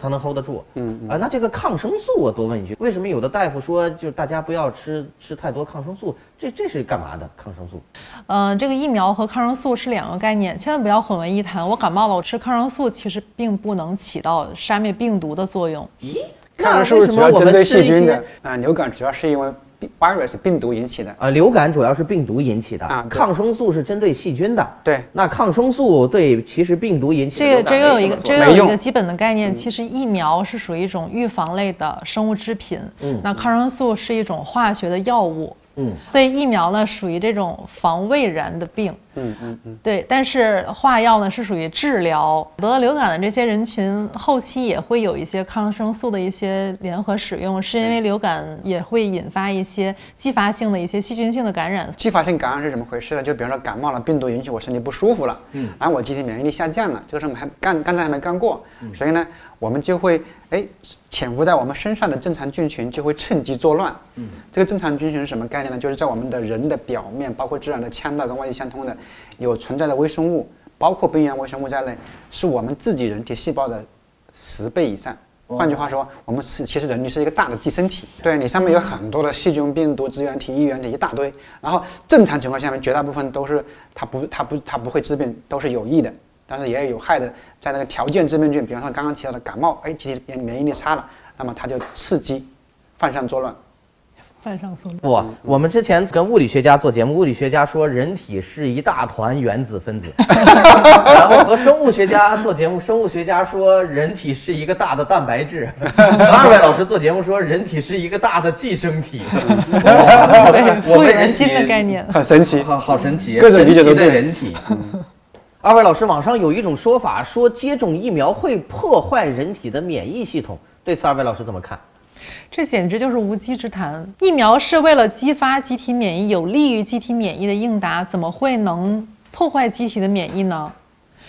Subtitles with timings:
[0.00, 0.64] 它能 hold 得住。
[0.74, 6.16] 嗯啊，那这个抗生素我多问一句，为什么有的大夫说就是大家不要吃吃太多抗生素？
[6.38, 7.28] 这这是干嘛的？
[7.36, 7.80] 抗生素？
[8.26, 11.68] 嗯，这个疫苗和抗生素是两个概念，千万不要混为一谈。
[11.68, 15.88] 我感冒了，我吃抗生素其实并不能起到杀灭病毒的作用。
[16.00, 16.18] 咦，
[16.56, 19.52] 抗生素主要针对细菌的啊，流感主要是因为。
[19.98, 21.14] Virus 病毒引起的。
[21.18, 24.68] 啊，流感主要是病毒引起的啊，抗生素是针对细菌的。
[24.84, 35.56] 对，那抗生素对其实病毒引起这个这个有一个这个有一个基本的概念，其实疫苗是属于一种预防类的生物制品，嗯，那抗生素是一种化学的药物。
[35.76, 40.04] 嗯，所以疫苗呢属于这种防未然的病，嗯嗯嗯，对。
[40.08, 51.88] 但是化药呢是属于治疗得了流感的这些人群，后期也会有一些抗生素的一些联合使用，是因为流感也会引发一些继发性的一些细菌性的感染。
[51.96, 53.22] 继发性感染是怎么回事呢？
[53.22, 59.26] 就比方说感冒了，病毒引起我身体不舒服了，嗯，然后我机体免疫力下降了，这个事我们还干刚才还没干过，所以呢。
[59.60, 60.66] 我们就会哎，
[61.08, 63.94] 潜伏在我们身上的正常菌群就会趁机作乱。
[64.16, 65.78] 嗯，这个正常菌群是什么概念呢？
[65.78, 68.96] 就是在我们的人的表面，包括自然的腔道跟外界相通的，
[69.38, 71.96] 有存在的微生物，包括病原微生物在内，
[72.32, 73.84] 是我们自己人体细胞的
[74.34, 75.16] 十倍以上。
[75.46, 78.08] 换句话说，我们是其实人体是一个大的寄生体。
[78.22, 81.32] 对你上面有很多的细菌、病毒、支原体、衣原体一大堆。
[81.60, 83.64] 然后正常情况下面，绝大部分都是
[83.94, 86.12] 它不它不它不会治病，都是有益的。
[86.52, 92.44] 但是也有有害的，在那个条件致病菌，比方说刚刚提到的感冒，哎，机体免免疫力差了，那么它就刺激，
[92.94, 93.54] 犯上作乱，
[94.42, 95.24] 犯上作乱。
[95.24, 109.22] 不，我们之前跟物理学家做节目，物理学家说人体是一大团原子分子， 然后和生物学家做节目，生物学家说人体是一个大的蛋白质，二位老师做节目说人体是一个大的寄生体，
[110.84, 114.10] 我们人心的概念，很神奇，好好神奇，各种理解都对。
[114.10, 114.56] 人体。
[115.62, 121.78] 二位老师，网上有一种说法，说接种疫苗会破坏人体的免疫系统，对此二位老师怎么看？
[122.50, 124.10] 这简直就是无稽之谈。
[124.20, 130.72] 疫苗是为了激发机体免疫，有利于机体免疫的应答，怎么会能破坏机体的免疫呢？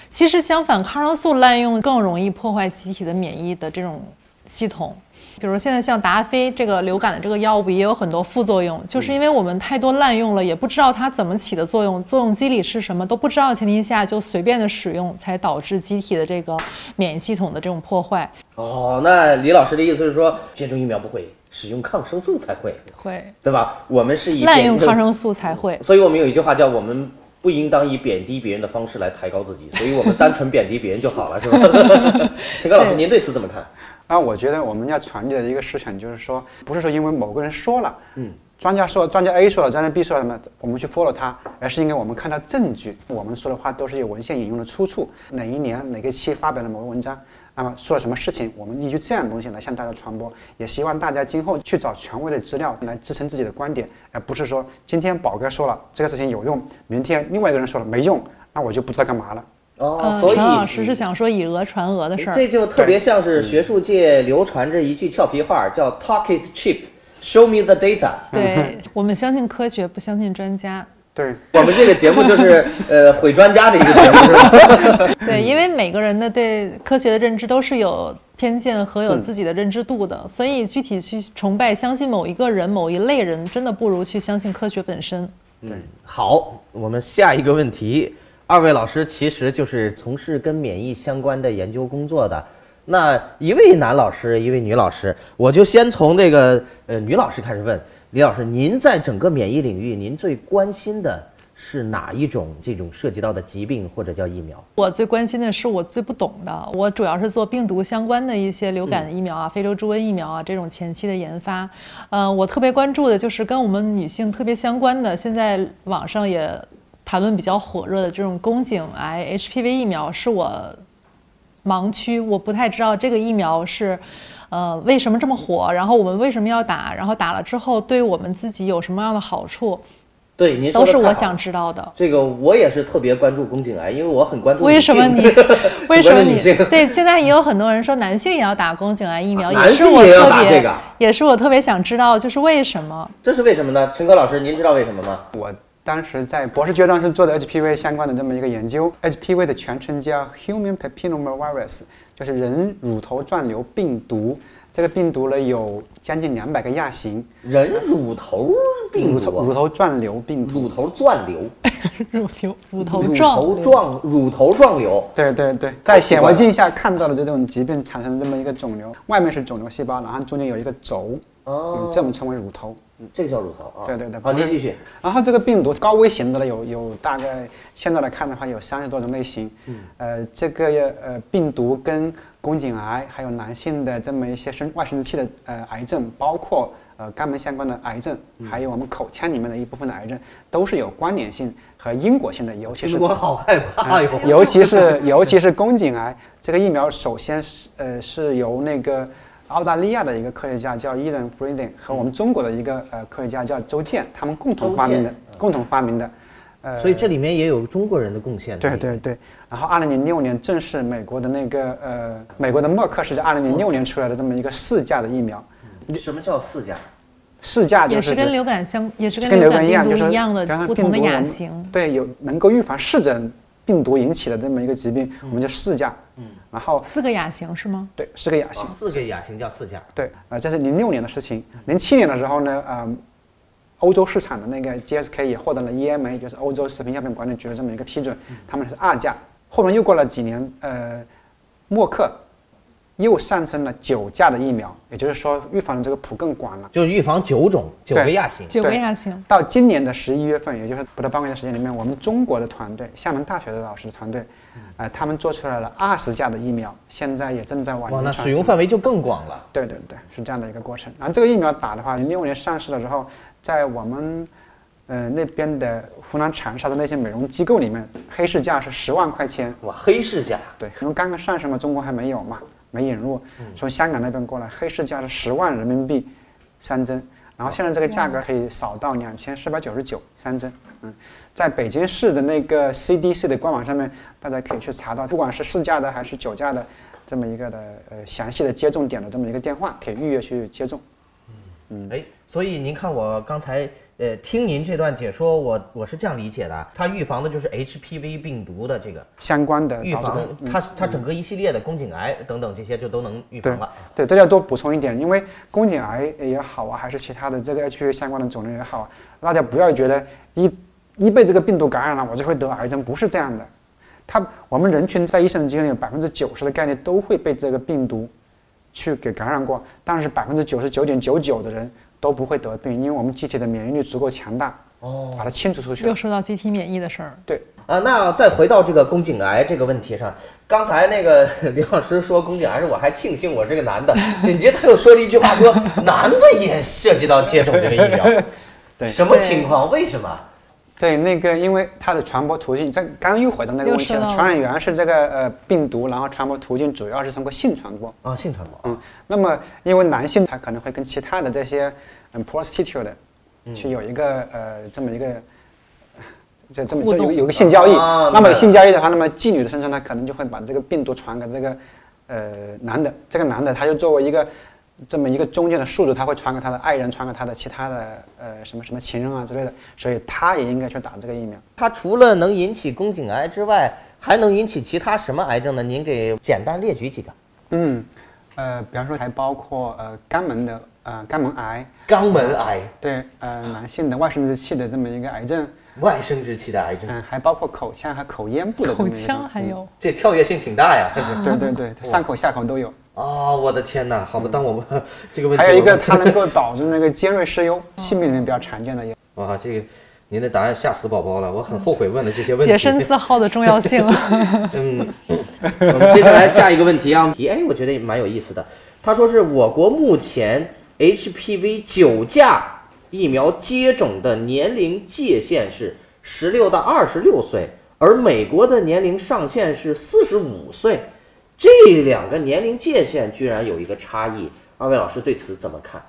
[0.09, 4.01] 其实相反，抗生素滥用更容易破坏机体的免疫的这种
[4.45, 4.95] 系统。
[5.41, 16.55] 比如现在像达菲这个流感的这个药物也有很多副作用，就是因为我们太多滥用了，也不知道它怎么起的作用，作用机理是什么都不知道的前提下就随便的使用，才导致机体的这个
[16.95, 18.31] 免疫系统的这种破坏。
[18.53, 23.79] 哦，那李老师的意思是说，接种疫苗不会，使用抗生素才会，会对吧？
[23.87, 27.09] 我们是以滥用抗生素才会，所以我们有一句话叫我们
[27.41, 31.57] 不应当以贬低别人的方式来抬高自己， 所以我们单纯贬低别人就好了，是吧？
[32.61, 33.65] 陈刚老师，您对此怎么看？
[34.07, 47.17] 那我觉得我们要传递的一个思想就是说，不是说因为某个人说了，嗯，专家说，专家 A 说了，专家 B 说了什么，我们去 follow 他，而是因为我们看到证据，我们说的话都是有文献引用的出处，哪一年哪个期发表了某个文章，
[47.53, 58.23] 那么说了什么事情，我们依据这样的东西来向大家传播，也希望大家今后去找权威的资料来支撑自己的观点，而不是说今天宝哥说了这个事情有用，明天另外一个人说了没用，
[58.53, 59.45] 那我就不知道干嘛了。
[59.77, 68.11] 哦，所以陈老师是想说以讹传讹的事儿，这就特别像是学术界流传着一句俏皮话，叫 “talk is cheap”，show me the data。
[68.31, 70.85] 对 我们相信科学，不相信专家。
[71.13, 75.13] 对 我们这个节目就是 呃毁专家的一个节目，是吧？
[75.25, 85.29] 对，因为每个人的对科学的认知都是有偏见和有自己的认知度的，所以具体去崇拜、相信某一个人、某一类人，真的不如去相信科学本身。
[85.67, 88.15] 对，好，我们下一个问题。
[88.47, 92.43] 二位老师其实就是从事跟免疫相关的研究工作的，
[92.83, 97.79] 那一位男老师，一位女老师，我就先从这个呃女老师开始问
[98.11, 101.23] 李老师，您在整个免疫领域，您最关心的
[101.55, 104.61] 是哪一种这种涉及到的疾病或者叫疫苗？
[104.75, 111.69] 我最关心的是我最不懂的，我主要是做病毒相关的一些流感疫苗啊，非洲猪瘟疫苗啊这种前期的研发，
[112.09, 116.61] 嗯，我特别关注的就是跟我们女性特别相关的，现在网上也。
[117.03, 120.73] 谈论比较火热的这种宫颈癌 HPV 疫苗是我
[121.65, 123.97] 盲区，我不太知道这个疫苗是，
[124.49, 125.71] 呃，为什么这么火？
[125.71, 126.93] 然后我们为什么要打？
[126.95, 129.79] 然后打了之后对我们自己有什么样的好处？
[130.37, 131.91] 对，您都是我想知道的。
[131.95, 135.21] 这个我也是特别关注宫颈癌，因为我很关注为什么你？
[135.87, 136.41] 为什么你？
[136.67, 143.07] 对，现在也有很多人说男性也要打宫颈癌疫苗，男性也要打这个，也是我特别想知道，就是为什么？
[143.21, 143.91] 这是为什么呢？
[143.95, 145.19] 陈科老师，您知道为什么吗？
[145.37, 145.51] 我。
[145.83, 151.81] 当时在博士阶段是做的 HPV 相关的这么一个研究，HPV 的全称叫 Human Papillomavirus，
[152.13, 154.37] 就是人乳头状瘤病毒。
[154.71, 157.25] 这个病毒呢有将近两百个亚型。
[157.41, 158.53] 人乳头
[158.93, 160.61] 病毒，乳头 乳头状瘤病毒。
[160.61, 161.41] 乳头状瘤，
[162.11, 172.75] 乳头乳头乳状头状乳头状瘤，对对对，在显微镜下看到的这种疾病产生的这么一个肿瘤，外面是肿瘤细胞，然后中间有一个轴，哦嗯，这我们称为乳头。
[173.13, 173.85] 这个叫乳头啊。
[173.85, 174.75] 对对对好，您继续。
[175.01, 179.49] 然后这个病毒高危型的呢，有有大概现在来看的话，有三十多种类型。
[179.65, 180.65] 嗯，呃，这个
[181.03, 188.17] 呃病毒跟宫颈癌，还有男性的这么一些生外生殖器的呃癌症，包括呃肛门相关的癌症，
[188.49, 190.19] 还有我们口腔里面的一部分的癌症，
[190.49, 194.19] 都是有关联性和因果性的，尤其是我好害怕哟。
[194.25, 199.07] 尤其是尤其是宫颈癌这个疫苗，首先是呃是由那个
[199.51, 206.09] 澳大利亚的一个科学家叫伊伦·弗瑞森和我们中国的一个呃科学家叫周健，他们共同发明的，共同发明的。
[206.61, 208.57] 呃，所以这里面也有中国人的贡献。
[208.59, 209.17] 对对对。
[209.49, 215.43] 然后，二零零六年正是美国的那个呃，美国的默克是在二零零六年出来的这么一个四价的疫苗。
[215.95, 216.77] 什么叫四价？
[217.41, 221.51] 试驾就也是跟流感相，也是跟流感一样，就是毒一样的比方说不同的亚型。
[221.71, 223.31] 对，有能够预防湿疹
[223.65, 225.95] 病毒引起的这么一个疾病，我们就四价。
[226.17, 227.87] 嗯，然后四个亚型是吗？
[227.95, 228.67] 对，四个亚型啊，。
[228.69, 229.81] 四个亚型叫四价。
[229.93, 231.43] 对，呃，这是零六年的事情。
[231.65, 232.95] 零七年的时候呢，呃，
[233.79, 238.17] 欧洲市场的那个 GSK 也获得了 EMA，就是欧洲食品药品管理局的这么一个批准，
[238.47, 239.15] 他们是二价。
[239.47, 241.03] 后面又过了几年，呃，
[241.67, 242.11] 默克
[243.01, 246.69] 又上升了九价的疫苗，也就是说预防的这个谱更广了。
[246.71, 248.47] 就是预防九种九个亚型。
[248.47, 249.23] 九个亚型。
[249.27, 254.25] 到今年的十一月份，也就是不到半个月的时间里面，我们中国的团队，厦门大学的老师的团队，
[254.77, 259.45] 呃，他们做出来了二十价的疫苗，现在也正在往哇，那使用范围就更广了。
[259.51, 260.93] 对对对，是这样的一个过程。
[260.97, 263.05] 然后这个疫苗打的话，零六年上市了之后，
[263.41, 264.27] 在我们
[264.87, 269.53] 呃那边的湖南长沙的那些美容机构里面，黑市价是十万块钱。
[269.61, 270.37] 哇，黑市价。
[270.59, 272.39] 对，因为刚刚上市嘛，中国还没有嘛，
[272.71, 273.21] 没引入，
[273.55, 276.07] 从香港那边过来，黑市价是十万人民币
[276.59, 277.05] 三针。
[277.37, 280.51] 然后现在这个价格可以少到两千四百九十九三针，
[280.81, 280.93] 嗯，
[281.33, 283.89] 在北京市的那个 CDC 的官网上面，
[284.19, 286.63] 大家可以去查到，不管是市价的还是酒价的，
[287.07, 287.57] 这么一个的
[287.89, 290.79] 呃详细的接种点的这么一个电话，可以预约去接种。
[291.69, 293.67] 嗯哎，所以您看我刚才
[294.01, 303.71] 呃听您这段解说，我我是这样理解的，它预防的就是 HPV 病毒的这个相关的预防它它整个一系列的宫颈癌等等这些就都能预防了。
[303.93, 308.89] 对，大家多补充一点，因为宫颈癌也好啊，还是其他的这个 HPV 相关的肿瘤也好啊，
[309.19, 310.03] 大家不要觉得
[310.33, 310.51] 一
[310.97, 313.45] 一被这个病毒感染了，我就会得癌症，不是这样的。
[314.07, 318.09] 它我们人群在一生之间有百分之九十的概率都会被这个病毒
[318.73, 321.71] 去给感染过，但是百分之九十九点九九的人
[322.01, 325.95] 都不会得病，因为我们机体的免疫力足够强大，哦，把它清除出去又。
[325.95, 330.13] 说到机体免疫的事儿，对，啊，那再回到这个宫颈癌这个问题上，
[330.47, 335.53] 刚才那个 李老师说宫颈癌，我还庆幸我是个男的，紧接着他又说了一句话说，
[335.85, 338.03] 男的也涉及到接种这个疫苗，
[338.79, 339.69] 对什么情况？
[339.69, 340.19] 为什么？
[340.81, 347.93] 对，那个因为它的传播途径，这刚刚又回到那个问题了，传染源是这个呃病毒，然后传播途径主要是通过性传播。
[348.01, 348.59] 啊，性传播。
[348.63, 348.75] 嗯，
[349.05, 351.71] 那么因为男性他可能会跟其他的这些
[352.13, 352.87] 嗯 prostitute
[353.53, 355.05] 去有一个呃这么一个。
[356.51, 361.57] 这这么就有有个性交易，啊那么性交易的话，那么妓女的身上，她可能就会把这个病毒传给这个
[362.07, 364.27] 呃男的，这个男的他就作为一个
[364.87, 371.37] 这么一个中间的数字，他会传给他的爱人，传给他的其他的呃什么什么情人啊之类的，所以他也应该去打这个疫苗。
[371.55, 375.61] 它除了能引起宫颈癌之外，还能引起其他什么癌症呢？
[375.61, 377.11] 您给简单列举几个。
[377.51, 377.85] 嗯，
[378.35, 385.47] 呃，比方说还包括呃肛门的呃肛门癌，肛门癌、对，呃男性的外生殖器的这么一个癌症，
[385.79, 390.89] 外生殖器的癌症，嗯，还包括口腔和口咽部的口腔还有这跳跃性挺大呀。
[391.23, 392.73] 对对对，上口下口都有。
[393.01, 394.05] 哦，我的天哪！
[394.05, 394.63] 好吧，当我们
[395.11, 398.95] 这个问题，还有一个，它能够 导致那个尖锐湿疣，性病里面比较常见的也。
[399.15, 399.65] 哇，这个
[400.09, 402.51] 您的答案吓死宝宝了，我很后悔问了这些问题。
[402.51, 403.83] 洁身自好的重要性。
[404.53, 404.87] 嗯，
[405.59, 408.45] 我们接下来下一个问题啊，题哎，我觉得也蛮有意思的。
[408.83, 412.43] 他说是我国目前 HPV 九价
[412.91, 420.83] 疫苗接种的年龄界限是十六到二十六岁，而美国的年龄上限是四十五岁，
[421.41, 424.29] 这两个年龄界限居然有一个差异，
[424.59, 425.81] 二位老师对此怎么看？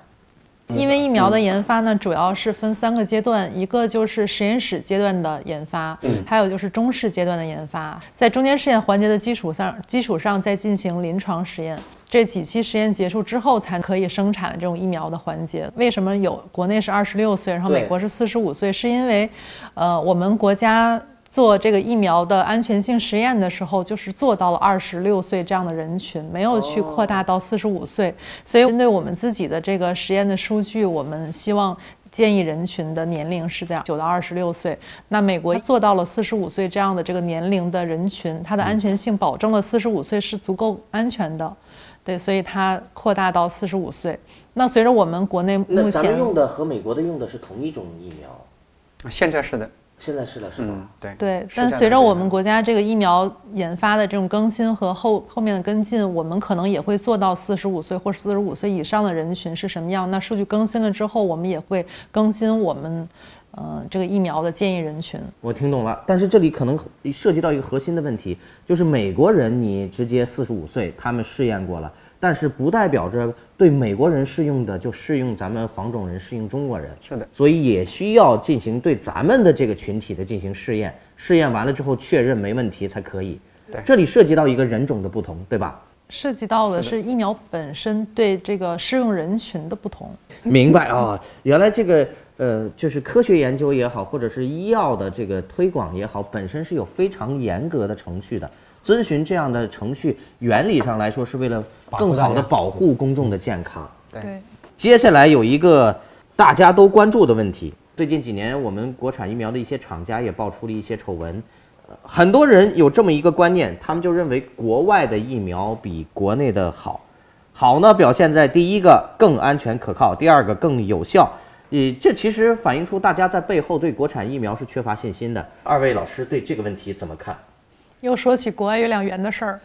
[0.69, 5.95] 因为疫苗的研发呢，主要是分三个阶段，一个就是实验室阶段的研发，
[6.25, 11.77] 还有就是中试阶段的研发，在中间试验环节的基础上，基础上再进行临床实验。
[12.09, 15.69] 这几期实验结束之后，才可以生产这种疫苗的环节。
[15.75, 18.73] 为什么有国内是二十六岁，然后美国是四十五岁？
[18.73, 19.29] 是因为，
[19.75, 20.99] 呃，我们国家
[21.33, 28.13] 做这个疫苗的安全性实验的时候，就是做到了二十六岁这样的人群，没有去扩大到四十五岁。
[28.45, 31.75] 所以针对我们自己的这个实验的数据，我们希望
[32.11, 41.51] 建议人群的年龄是在九到二十六岁，那美国做到了四十五岁这样的这个年龄的人群，它的安全性保证了四十五岁是足够安全的，
[42.03, 44.19] 对，所以它扩大到四十五岁。
[44.53, 49.67] 那随着我们国内目前用的和美国的用的是同一种疫苗，现在是的。
[50.03, 50.73] 现在是了，是吧？
[50.99, 60.11] 对对，但随着我们国家这个疫苗研发的这种更新和后后面的跟进，我们可能也会做到四十五岁或四十五岁以上的人群是什么样。
[60.11, 63.07] 那数据更新了之后，我们也会更新我们，
[63.51, 65.17] 呃，这个疫苗的建议人群。
[65.39, 66.77] 我听懂了，但是这里可能
[67.13, 71.89] 涉及到一个核心的问题，就是美国人你直接四十五岁，他们试验过了。
[72.23, 83.37] 但是不代表着对美国人适用的就适用咱们黄种人适应中国人，是的，所以也需要进行对咱们的这个群体的进行试验，试验完了之后确认没问题才可以。
[83.69, 85.77] 对，这里涉及到一个人种的不同，对吧？
[86.07, 90.09] 涉及到的是疫苗本身对这个适用人群的不同。
[90.43, 98.49] 明白啊，原来这个呃，就是科学研究也好，或者是医药的这个推广也好，本身是有非常严格的程序的。
[98.83, 103.89] 遵循这样的程序，原理上来说是为了更好的保护公众的健康。
[104.11, 104.41] 对，
[104.75, 105.95] 接下来有一个
[106.35, 111.41] 大家都关注的问题，最近几年我们国产疫苗的一些厂家也爆出了一些丑闻，
[112.01, 116.99] 很多人有这么一个观念，他们就认为国外的疫苗比国内的好，
[117.53, 121.31] 好呢表现在第一个更安全可靠，第二个更有效。
[121.73, 125.43] 呃，这其实反映出大家在背后对国产疫苗是缺乏信心的。
[125.63, 127.35] 二位老师对这个问题怎么看？
[128.01, 129.59] 又说起国外月亮圆的事儿，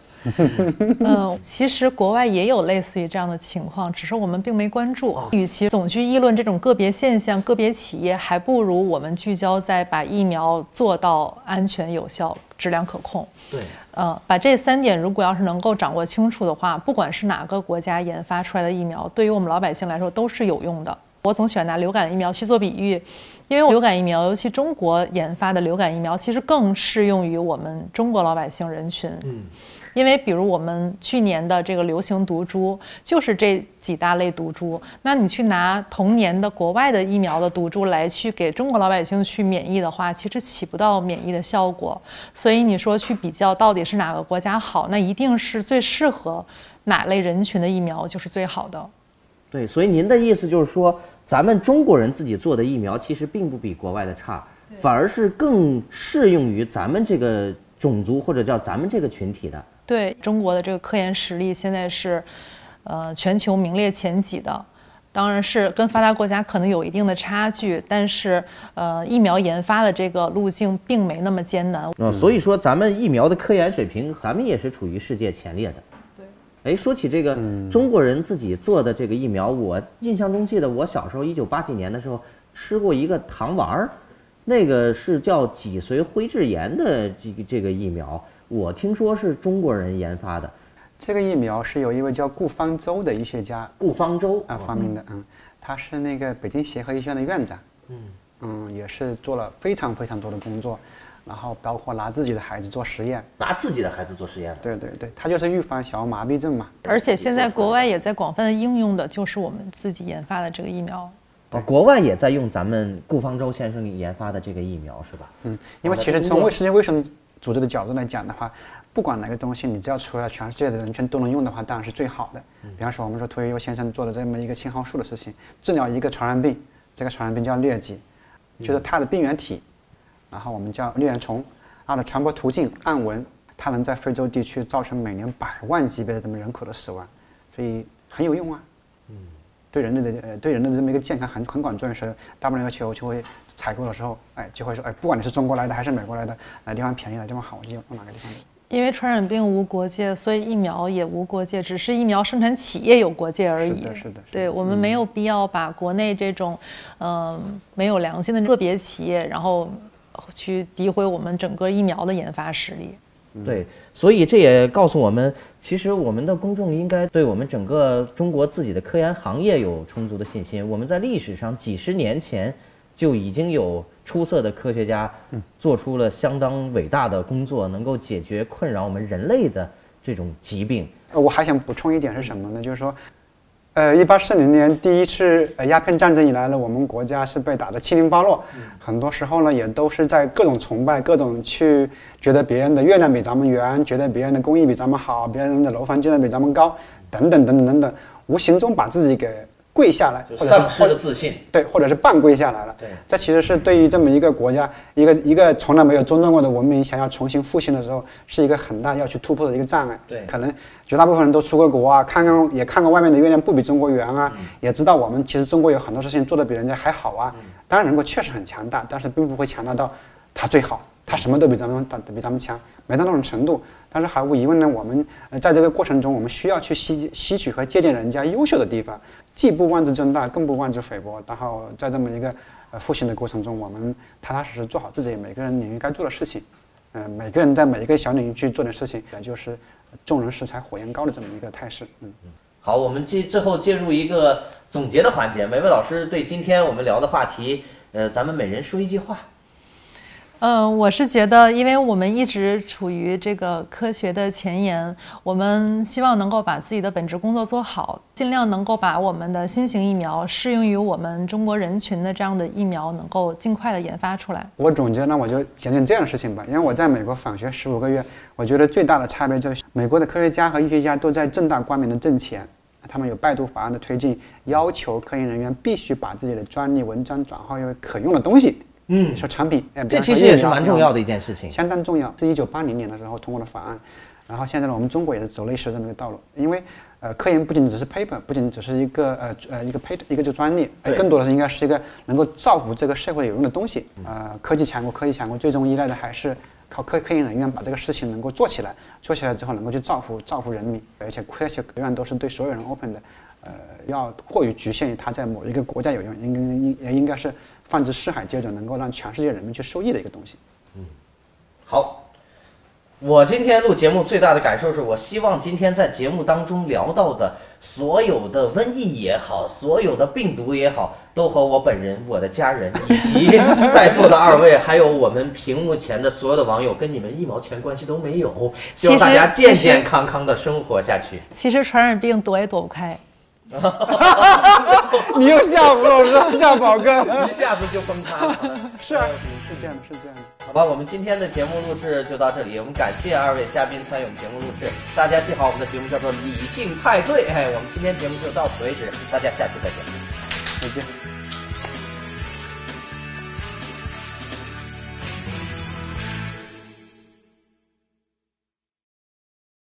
[1.05, 5.19] 嗯，其实国外也有类似于这样的情况，只是我们并没关注。
[5.33, 13.29] 与其总去议论这种个别现象、个别企业，还不如我们聚焦在把疫苗做到安全、有效、质量可控。
[13.51, 13.61] 对，
[13.91, 20.97] 呃，把这三点如果要是能够掌握清楚的话，不管是哪个国家研发出来的疫苗，对于我们老百姓来说都是有用的。
[21.29, 23.01] 我总喜欢拿流感疫苗去做比喻。
[23.49, 29.11] 因为流感疫苗，尤其中国研发的流感疫苗，其实更适用于我们中国老百姓人群。
[29.25, 29.43] 嗯，
[29.95, 34.79] 因为比如我们去年的这个流行毒株，就是这几大类毒株。
[35.01, 41.99] 那你去拿同年的国外的疫苗的毒株来去给中国老百姓去免疫的话，其实起不到免疫的效果。
[42.35, 46.45] 所以你说去比较到底是哪个国家好，那一定是最适合
[46.85, 48.87] 哪类人群的疫苗就是最好的。
[49.51, 51.01] 对，所以您的意思就是说。
[51.29, 54.43] 咱们中国人自己做的疫苗其实并不比国外的差，
[54.81, 59.63] 反而是更适用于咱们这个种族或者叫咱们这个群体的。
[59.85, 62.25] 对中国的这个科研实力现在是，
[62.85, 64.65] 呃，全球名列前几的，
[65.13, 68.43] 当然是跟发达国家可能有一定的差距，但是
[68.73, 71.91] 呃，疫苗研发的这个路径并没那么艰难。
[71.99, 75.75] 嗯，所以说咱们疫苗的科研水平，咱们也是处于世界前列的。
[76.65, 77.37] 哎，说起这个
[77.71, 82.21] 中国人自己做的这个疫苗，我印象中记得我小时候一九八几年的时候
[82.53, 83.91] 吃过一个糖丸儿，
[84.45, 90.51] 那个是叫脊髓灰质炎的这个这个疫苗，我听说是中国人研发的。
[90.99, 95.25] 这个疫苗是由一位叫顾方舟的医学家顾方舟啊发明的，嗯，
[95.61, 97.97] 他是那个北京协和医学院的院长，嗯。
[98.41, 100.79] 嗯，也是做了非常非常多的工作。
[101.29, 106.69] 然后包括拿自己的孩子做实验，拿自己的孩子做实验，对对对，他就是预防小儿麻痹症嘛。
[106.85, 111.09] 而且现在国外也在广泛的应用的，就是我们自己研发的这个疫苗。
[111.51, 115.31] 啊，国外也在用咱们顾方舟先生研发的这个疫苗，是吧？
[115.45, 117.05] 嗯，因为其实从卫世界卫生
[117.41, 118.51] 组织的角度来讲的话，
[118.93, 122.43] 不管哪个东西，你只要除了全世界的人群都能用的话，当然是最好的。
[122.77, 125.33] 比方说，我们说屠呦呦先生做的这么一个青蒿素的事情，
[125.63, 126.59] 治疗一个传染病，
[126.95, 128.01] 这个传染病叫疟疾，
[128.61, 129.63] 就是它的病原体。
[130.31, 131.43] 然后我们叫疟原虫，
[131.87, 133.25] 它的传播途径暗纹，
[133.57, 137.07] 它能在非洲地区造成每年百万级别的这么人口的死亡，
[137.55, 138.63] 所以很有用啊。
[139.11, 139.17] 嗯，
[139.73, 143.25] 对人类的呃对人类的这么一个健康很很管重视，大部分那个球就会
[143.57, 148.31] 采购的时候，哎就会说哎不管你是中国来的还是美国来的，哪地方便宜哪地方好我就用哪个地方。
[148.69, 153.81] 因为传染病无国界，所以疫苗也无国界，只是疫苗生产企业有国界而已。
[153.81, 154.23] 是的，是的。
[154.31, 156.59] 对我们没有必要把国内这种
[156.99, 159.71] 嗯没有良心的个别企业，然后。
[160.35, 162.91] 去诋毁我们整个疫苗的研发实力，
[163.45, 170.69] 对，所以这也告诉我们，其实我们的公众应该对我们整个中国自己的科研行业有充足的信心。
[170.69, 172.53] 我们在历史上几十年前
[172.97, 175.13] 就已经有出色的科学家
[175.59, 179.71] 做出了相当伟大的工作，能够解决困扰我们人类的
[180.03, 180.89] 这种疾病。
[181.13, 182.63] 我还想补充一点是什么呢？
[182.63, 182.95] 就是说。
[183.79, 188.43] 呃，一八四零年第一次呃鸦片战争以来呢，我们国家是被打得七零八落，
[188.81, 191.89] 很多时候呢也都是在各种崇拜、各种去
[192.21, 196.77] 觉得别人的月亮比咱们圆，觉得别人的工艺比咱们好，别人的楼房建得比咱们高，
[197.09, 197.95] 等等等等等等，
[198.27, 199.33] 无形中把自己给
[199.79, 201.39] 跪下来，丧失了自信。
[201.53, 202.75] 对，或者是半跪下来了。
[202.77, 209.97] 对，这其实是对于这么一个国家，一个一个从来没有尊重过的文明，想要重新复兴的时候，是一个很大要去突破的一个障碍。
[210.09, 210.53] 对可能
[210.85, 217.33] 绝大部分人都出过国啊，看看也看过外面的月亮不比中国圆啊，嗯也知道我们其实中国有很多事情做得比人家还好啊。
[217.69, 219.89] 当然，人国确实很强大，但是并不会强大到
[220.35, 222.59] 他最好，他什么都比咱们大比咱们强，
[222.89, 223.63] 没到那种程度。
[223.91, 229.01] 但是毫无疑问呢，我们呃在这个过程中，我们需要去吸吸取和借鉴人家优秀的地方，
[229.35, 231.23] 既不妄自尊大，更不妄自菲薄。
[231.27, 232.35] 然后在这么一个
[232.71, 236.43] 呃复兴的过程中，我们踏踏实实做好自己每个人领域该做的事情。
[236.93, 239.59] 嗯、每个人在每一个小领域去做点事情，也就是
[240.07, 241.87] 众人拾柴火焰高的这么一个态势。
[242.01, 242.13] 嗯。
[242.61, 245.47] 好，我们进最后进入一个总结的环节。
[245.47, 249.21] 每位老师对今天我们聊的话题，呃，咱们每人说一句话。
[250.41, 264.49] 嗯，我是觉得，因为我们一直处于这个科学的前沿，我们希望能够把自己的本职工作做好，尽量能够把我们的新型疫苗适用于我们中国人群的这样的疫苗，能够尽快的研发出来。
[264.55, 266.45] 我总结，那我就讲讲这样的事情吧。
[266.47, 268.01] 因为我在美国访学十五个月，
[268.37, 272.47] 我觉得最大的差别就是，美国的科学家和医学家都在正大光明的挣钱，
[272.87, 278.63] 他们有拜读法案的推进，要求科研人员必须把自己的专利文章转化为可用的东西。
[278.89, 281.51] 嗯说产品，哎这其实也是蛮重要的一件事情。
[281.51, 282.13] 相当重要。
[282.19, 283.79] 是一九八零年的时候通过的法案，
[284.27, 286.21] 然后现在呢，我们中国也是走类似这么一个道路。
[286.35, 286.63] 因为
[287.01, 293.87] 呃，科研不仅只是 paper，不仅只是一个呃呃一个 patent 一个就专利，而更多的是应该是一个能够造福这个社会有用的东西。
[294.05, 296.37] 呃，科技强国，科技强国最终依赖的还是
[296.69, 303.01] 靠科科研人员把这个事情能够做起来，做起来之后能够去造福造福人民，而且科学永远都是对所有人 open 的。
[303.43, 303.53] 呃，
[303.87, 307.33] 要过于局限于它在某一个国家有用，应该应也应该是
[307.65, 310.37] 放之四海皆准，能够让全世界人民去受益的一个东西。
[310.77, 310.85] 嗯
[311.65, 312.11] 好，
[312.99, 323.31] 我今天录节目最大的感受是我希望今天在节目当中聊到的所有的瘟疫也好，所有的病毒也好，都和我本人、我的家人以及
[323.71, 328.53] 在座的二位，还有我们屏幕前的所有的网友，跟你们一毛钱关系都没有。
[328.75, 331.21] 希望大家健健康康的生活下去。
[331.35, 332.99] 其实传染病躲也躲不开。
[335.17, 337.03] 你又吓唬了，我说吓宝哥。
[337.31, 338.37] 一下子就崩塌了。
[338.81, 339.07] 是啊，
[339.49, 340.23] 是这样的，是这样的。
[340.47, 344.69] 好吧，我们今天的节目录制就到这里，我们感谢二位嘉宾参与我们节目录制。
[344.95, 347.25] 大家记好，我们的节目叫做《理性派对》。
[347.33, 349.79] 哎，我们今天节目就到此为止，大家下期再见。
[350.61, 351.08] 再见。